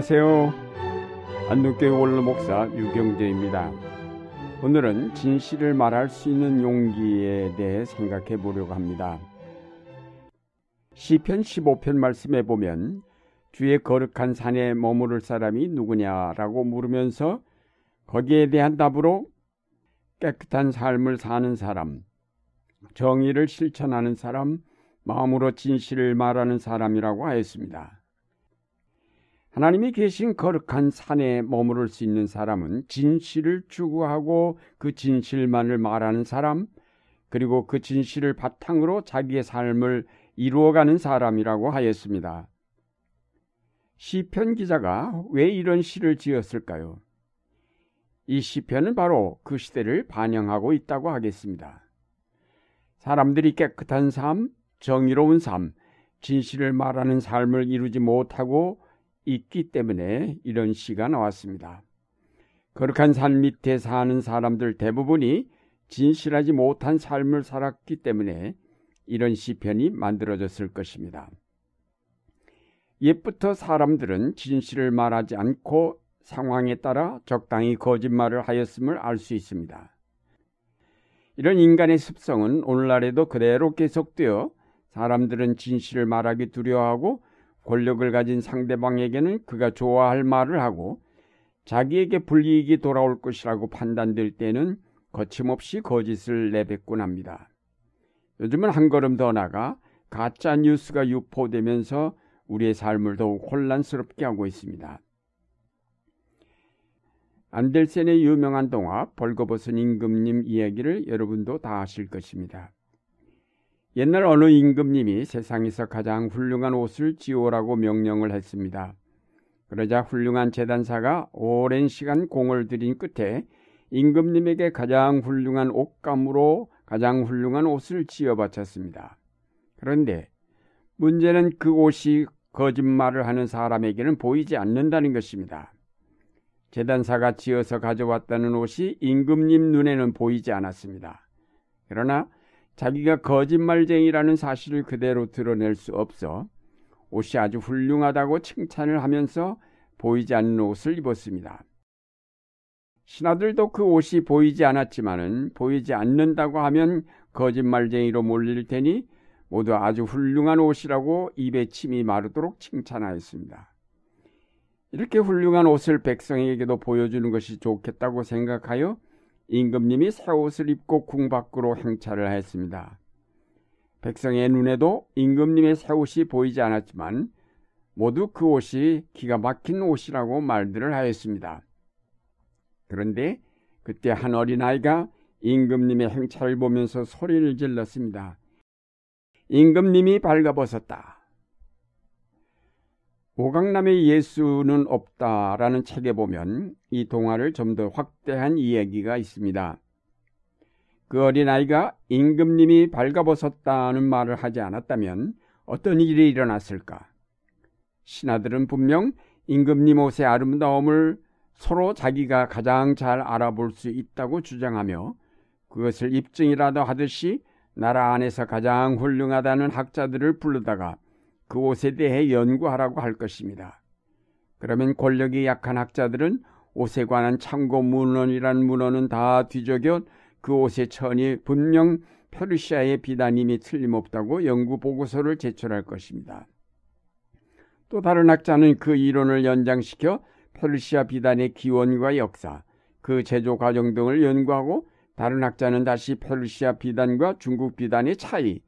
[0.00, 0.54] 안녕하세요.
[1.50, 3.70] 안동교회 원로 목사 유경재입니다.
[4.62, 9.18] 오늘은 진실을 말할 수 있는 용기에 대해 생각해 보려고 합니다.
[10.94, 13.02] 시편 15편 말씀에 보면
[13.52, 17.42] 주의 거룩한 산에 머무를 사람이 누구냐라고 물으면서
[18.06, 19.26] 거기에 대한 답으로
[20.20, 22.00] 깨끗한 삶을 사는 사람,
[22.94, 24.62] 정의를 실천하는 사람,
[25.04, 27.99] 마음으로 진실을 말하는 사람이라고 하였습니다.
[29.50, 36.66] 하나님이 계신 거룩한 산에 머무를 수 있는 사람은 진실을 추구하고 그 진실만을 말하는 사람,
[37.28, 42.48] 그리고 그 진실을 바탕으로 자기의 삶을 이루어가는 사람이라고 하였습니다.
[43.96, 47.00] 시편 기자가 왜 이런 시를 지었을까요?
[48.26, 51.82] 이 시편은 바로 그 시대를 반영하고 있다고 하겠습니다.
[52.98, 55.74] 사람들이 깨끗한 삶, 정의로운 삶,
[56.20, 58.80] 진실을 말하는 삶을 이루지 못하고
[59.24, 61.82] 있기 때문에 이런 시가 나왔습니다.
[62.74, 65.48] 거룩한 산 밑에 사는 사람들 대부분이
[65.88, 68.54] 진실하지 못한 삶을 살았기 때문에
[69.06, 71.30] 이런 시편이 만들어졌을 것입니다.
[73.02, 79.96] 옛부터 사람들은 진실을 말하지 않고 상황에 따라 적당히 거짓말을 하였음을 알 수 있습니다.
[81.36, 84.50] 이런 인간의 습성은 오늘날에도 그대로 계속되어
[84.90, 87.22] 사람들은 진실을 말하기 두려워하고
[87.64, 91.00] 권력을 가진 상대방에게는 그가 좋아할 말을 하고
[91.64, 94.76] 자기에게 불이익이 돌아올 것이라고 판단될 때는
[95.12, 97.48] 거침없이 거짓을 내뱉곤 합니다.
[98.40, 105.00] 요즘은 한 걸음 더 나가 가짜 뉴스가 유포되면서 우리의 삶을 더욱 혼란스럽게 하고 있습니다.
[107.52, 112.72] 안델센의 유명한 동화 벌거벗은 임금님 이야기를 여러분도 다 아실 것입니다.
[113.96, 118.94] 옛날 어느 임금님이 세상에서 가장 훌륭한 옷을 지오라고 명령을 했습니다.
[119.68, 123.44] 그러자 훌륭한 재단사가 오랜 시간 공을 들인 끝에
[123.90, 129.16] 임금님에게 가장 훌륭한 옷감으로 가장 훌륭한 옷을 지어 바쳤습니다.
[129.80, 130.28] 그런데
[130.96, 135.72] 문제는 그 옷이 거짓말을 하는 사람에게는 보이지 않는다는 것입니다.
[136.70, 141.26] 재단사가 지어서 가져왔다는 옷이 임금님 눈에는 보이지 않았습니다.
[141.88, 142.28] 그러나
[142.80, 146.48] 자기가 거짓말쟁이라는 사실을 그대로 드러낼 수 없어
[147.10, 149.60] 옷이 아주 훌륭하다고 칭찬을 하면서
[149.98, 151.62] 보이지 않는 옷을 입었습니다.
[153.04, 157.04] 신하들도 그 옷이 보이지 않았지만은 보이지 않는다고 하면
[157.34, 159.06] 거짓말쟁이로 몰릴 테니
[159.48, 163.74] 모두 아주 훌륭한 옷이라고 입에 침이 마르도록 칭찬하였습니다.
[164.92, 168.96] 이렇게 훌륭한 옷을 백성에게도 보여주는 것이 좋겠다고 생각하여
[169.52, 173.00] 임금님이 새 옷을 입고 궁 밖으로 행차를 했습니다.
[174.00, 177.32] 백성의 눈에도 임금님의 새 옷이 보이지 않았지만
[177.94, 181.62] 모두 그 옷이 기가 막힌 옷이라고 말들을 하였습니다.
[182.86, 183.42] 그런데
[183.82, 185.08] 그때 한 어린아이가
[185.40, 188.38] 임금님의 행차를 보면서 소리를 질렀습니다.
[189.48, 191.19] 임금님이 발가벗었다.
[193.36, 199.78] 오강남의 예수는 없다라는 책에 보면 이 동화를 좀 더 확대한 이야기가 있습니다.
[201.08, 207.06] 그 어린아이가 임금님이 발가벗었다는 말을 하지 않았다면 어떤 일이 일어났을까?
[208.04, 209.12] 신하들은 분명
[209.46, 211.18] 임금님 옷의 아름다움을
[211.54, 215.14] 서로 자기가 가장 잘 알아볼 수 있다고 주장하며
[215.68, 217.42] 그것을 입증이라도 하듯이
[217.74, 220.96] 나라 안에서 가장 훌륭하다는 학자들을 부르다가
[221.50, 223.82] 그 옷에 대해 연구하라고 할 것입니다.
[224.60, 226.38] 그러면 권력이 약한 학자들은
[226.74, 230.02] 옷에 관한 참고 문헌이란 문헌은 다 뒤적여
[230.40, 231.98] 그 옷의 천이 분명
[232.30, 236.46] 페르시아의 비단임이 틀림없다고 연구 보고서를 제출할 것입니다.
[237.88, 240.22] 또 다른 학자는 그 이론을 연장시켜
[240.52, 242.62] 페르시아 비단의 기원과 역사,
[243.00, 244.86] 그 제조 과정 등을 연구하고
[245.16, 248.60] 다른 학자는 다시 페르시아 비단과 중국 비단의 차이,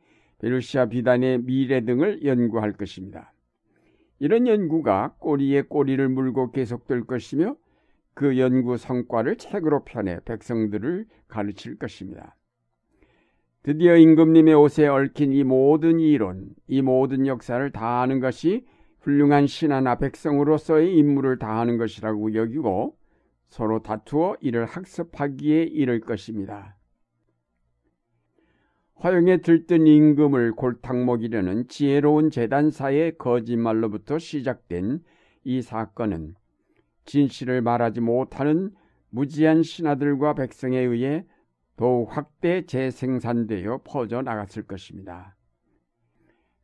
[0.43, 3.33] 베르시아 비단의 미래 등을 연구할 것입니다.
[4.19, 7.57] 이런 연구가 꼬리에 꼬리를 물고 계속될 것이며
[8.15, 12.37] 그 연구 성과를 책으로 펴내 백성들을 가르칠 것입니다.
[13.63, 18.67] 드디어 임금님의 옷에 얽힌 이 모든 이론, 이 모든 역사를 다 아는 것이
[19.01, 22.97] 훌륭한 신하나 백성으로서의 임무를 다하는 것이라고 여기고
[23.49, 26.77] 서로 다투어 이를 학습하기에 이를 것입니다.
[29.03, 35.01] 화용에 들뜬 임금을 골탕 먹이려는 지혜로운 재단사의 거짓말로부터 시작된
[35.43, 36.37] 이 사건은
[37.05, 38.71] 진실을 말하지 못하는
[39.11, 41.27] 무지한 신하들과 백성에 의해
[41.77, 45.37] 더욱 확대 재생산되어 퍼져 나갔을 것입니다.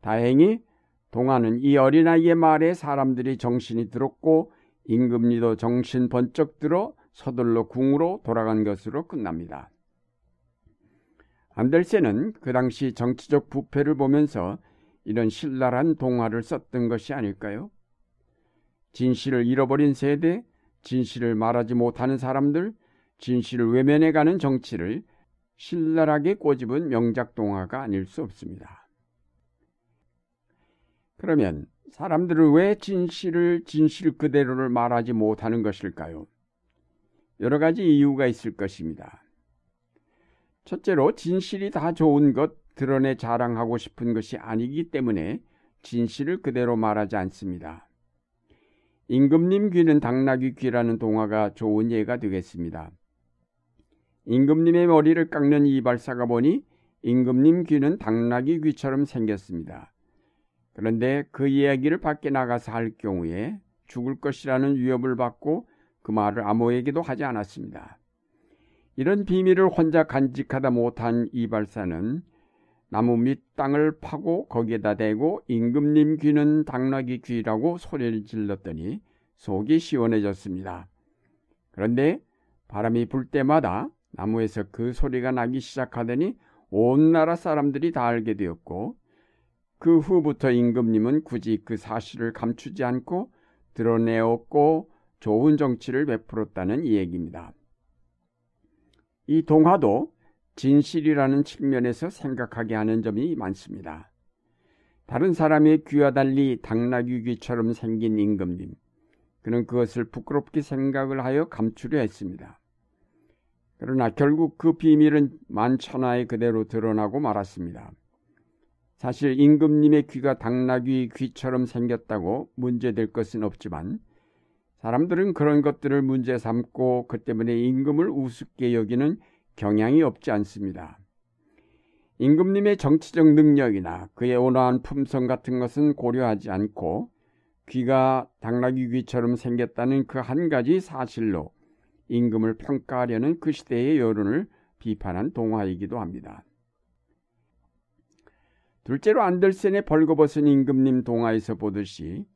[0.00, 0.62] 다행히
[1.10, 4.52] 동화는 이 어린아이의 말에 사람들이 정신이 들었고
[4.84, 9.72] 임금리도 정신 번쩍 들어 서둘러 궁으로 돌아간 것으로 끝납니다.
[11.58, 14.58] 안델센은 그 당시 정치적 부패를 보면서
[15.02, 17.68] 이런 신랄한 동화를 썼던 것이 아닐까요?
[18.92, 20.44] 진실을 잃어버린 세대,
[20.82, 22.74] 진실을 말하지 못하는 사람들,
[23.18, 25.02] 진실을 외면해가는 정치를
[25.56, 28.88] 신랄하게 꼬집은 명작 동화가 아닐 수 없습니다.
[31.16, 36.28] 그러면 사람들은 왜 진실을 진실 그대로를 말하지 못하는 것일까요?
[37.40, 39.24] 여러 가지 이유가 있을 것입니다.
[40.68, 45.40] 첫째로 진실이 다 좋은 것 드러내 자랑하고 싶은 것이 아니기 때문에
[45.80, 47.88] 진실을 그대로 말하지 않습니다.
[49.08, 52.90] 임금님 귀는 당나귀 귀라는 동화가 좋은 예가 되겠습니다.
[54.26, 56.62] 임금님의 머리를 깎는 이발사가 보니
[57.00, 59.94] 임금님 귀는 당나귀 귀처럼 생겼습니다.
[60.74, 65.66] 그런데 그 이야기를 밖에 나가서 할 경우에 죽을 것이라는 위협을 받고
[66.02, 67.98] 그 말을 아무에게도 하지 않았습니다.
[68.98, 72.20] 이런 비밀을 혼자 간직하다 못한 이발사는
[72.88, 79.00] 나무 밑 땅을 파고 거기에다 대고 임금님 귀는 당나귀 귀라고 소리를 질렀더니
[79.36, 80.88] 속이 시원해졌습니다.
[81.70, 82.20] 그런데
[82.66, 86.36] 바람이 불 때마다 나무에서 그 소리가 나기 시작하더니
[86.70, 88.96] 온 나라 사람들이 다 알게 되었고
[89.78, 93.30] 그 후부터 임금님은 굳이 그 사실을 감추지 않고
[93.74, 94.90] 드러내었고
[95.20, 97.52] 좋은 정치를 베풀었다는 이야기입니다.
[99.28, 100.10] 이 동화도
[100.56, 104.10] 진실이라는 측면에서 생각하게 하는 점이 많습니다.
[105.04, 108.74] 다른 사람의 귀와 달리 당나귀 귀처럼 생긴 임금님.
[109.42, 112.58] 그는 그것을 부끄럽게 생각을 하여 감추려 했습니다.
[113.76, 117.92] 그러나 결국 그 비밀은 만천하에 그대로 드러나고 말았습니다.
[118.96, 124.00] 사실 임금님의 귀가 당나귀 귀처럼 생겼다고 문제될 것은 없지만
[124.78, 129.18] 사람들은 그런 것들을 문제 삼고 그 때문에 임금을 우습게 여기는
[129.56, 130.98] 경향이 없지 않습니다.
[132.18, 137.10] 임금님의 정치적 능력이나 그의 온화한 품성 같은 것은 고려하지 않고
[137.68, 141.52] 귀가 당나귀 귀처럼 생겼다는 그 한 가지 사실로
[142.08, 144.48] 임금을 평가하려는 그 시대의 여론을
[144.78, 146.44] 비판한 동화이기도 합니다.
[148.84, 152.26] 둘째로 안델센의 벌거벗은 임금님 동화에서 보듯이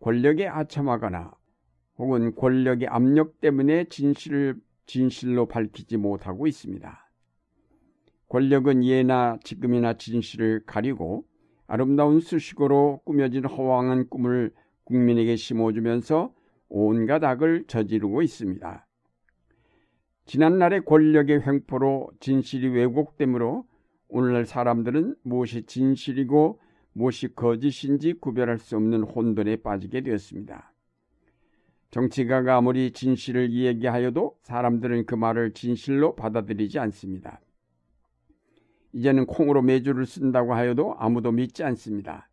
[0.00, 1.32] 권력에 아첨하거나
[1.98, 4.56] 혹은 권력의 압력 때문에 진실을
[4.86, 7.10] 진실로 밝히지 못하고 있습니다.
[8.28, 11.24] 권력은 예나 지금이나 진실을 가리고
[11.66, 14.52] 아름다운 수식어로 꾸며진 허황한 꿈을
[14.84, 16.34] 국민에게 심어주면서
[16.68, 18.86] 온갖 악을 저지르고 있습니다.
[20.26, 23.66] 지난날의 권력의 횡포로 진실이 왜곡되므로
[24.08, 26.60] 오늘날 사람들은 무엇이 진실이고
[26.92, 30.73] 무엇이 거짓인지 구별할 수 없는 혼돈에 빠지게 되었습니다.
[31.94, 37.40] 정치가가 아무리 진실을 이야기하여도 사람들은 그 말을 진실로 받아들이지 않습니다.
[38.92, 42.28] 이제는 콩으로 매주를 쓴다고 하여도 아무도 믿지 않습니다.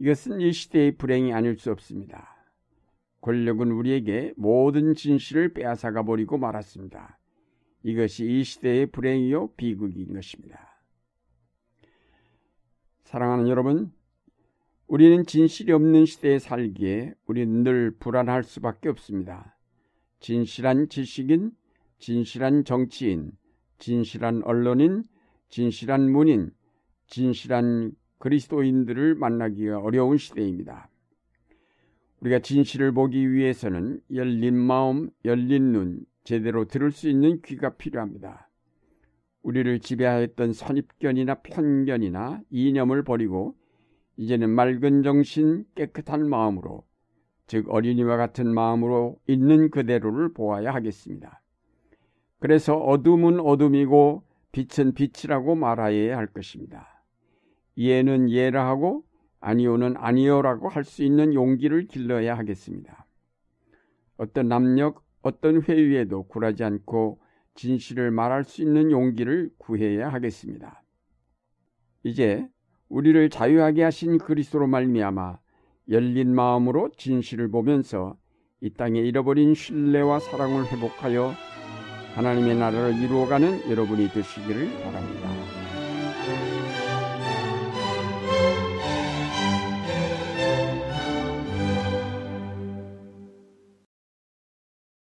[0.00, 2.34] 이것은 이 시대의 불행이 아닐 수 없습니다.
[3.20, 7.20] 권력은 우리에게 모든 진실을 빼앗아가 버리고 말았습니다.
[7.84, 10.58] 이것이 이 시대의 불행이요 비극인 것입니다.
[13.04, 13.92] 사랑하는 여러분,
[14.86, 19.56] 우리는 진실이 없는 시대에 살기에 우리는 늘 불안할 수밖에 없습니다.
[20.20, 21.52] 진실한 지식인,
[21.98, 23.32] 진실한 정치인,
[23.78, 25.02] 진실한 언론인,
[25.48, 26.50] 진실한 문인,
[27.06, 30.88] 진실한 그리스도인들을 만나기가 어려운 시대입니다.
[32.20, 38.48] 우리가 진실을 보기 위해서는 열린 마음, 열린 눈, 제대로 들을 수 있는 귀가 필요합니다.
[39.42, 43.56] 우리를 지배하였던 선입견이나 편견이나 이념을 버리고
[44.22, 46.84] 이제는 맑은 정신 깨끗한 마음으로
[47.48, 51.42] 즉 어린이와 같은 마음으로 있는 그대로를 보아야 하겠습니다.
[52.38, 57.04] 그래서 어둠은 어둠이고 빛은 빛이라고 말하여야 할 것입니다.
[57.76, 59.04] 예는 예라 하고
[59.40, 63.06] 아니오는 아니오라고 할 수 있는 용기를 길러야 하겠습니다.
[64.18, 67.20] 어떤 남력, 어떤 회의에도 굴하지 않고
[67.54, 70.84] 진실을 말할 수 있는 용기를 구해야 하겠습니다.
[72.04, 72.48] 이제
[72.92, 75.38] 우리를 자유하게 하신 그리스도로 말미암아
[75.88, 78.16] 열린 마음으로 진실을 보면서
[78.60, 81.32] 이 땅에 잃어버린 신뢰와 사랑을 회복하여
[82.14, 85.31] 하나님의 나라를 이루어가는 여러분이 되시기를 바랍니다.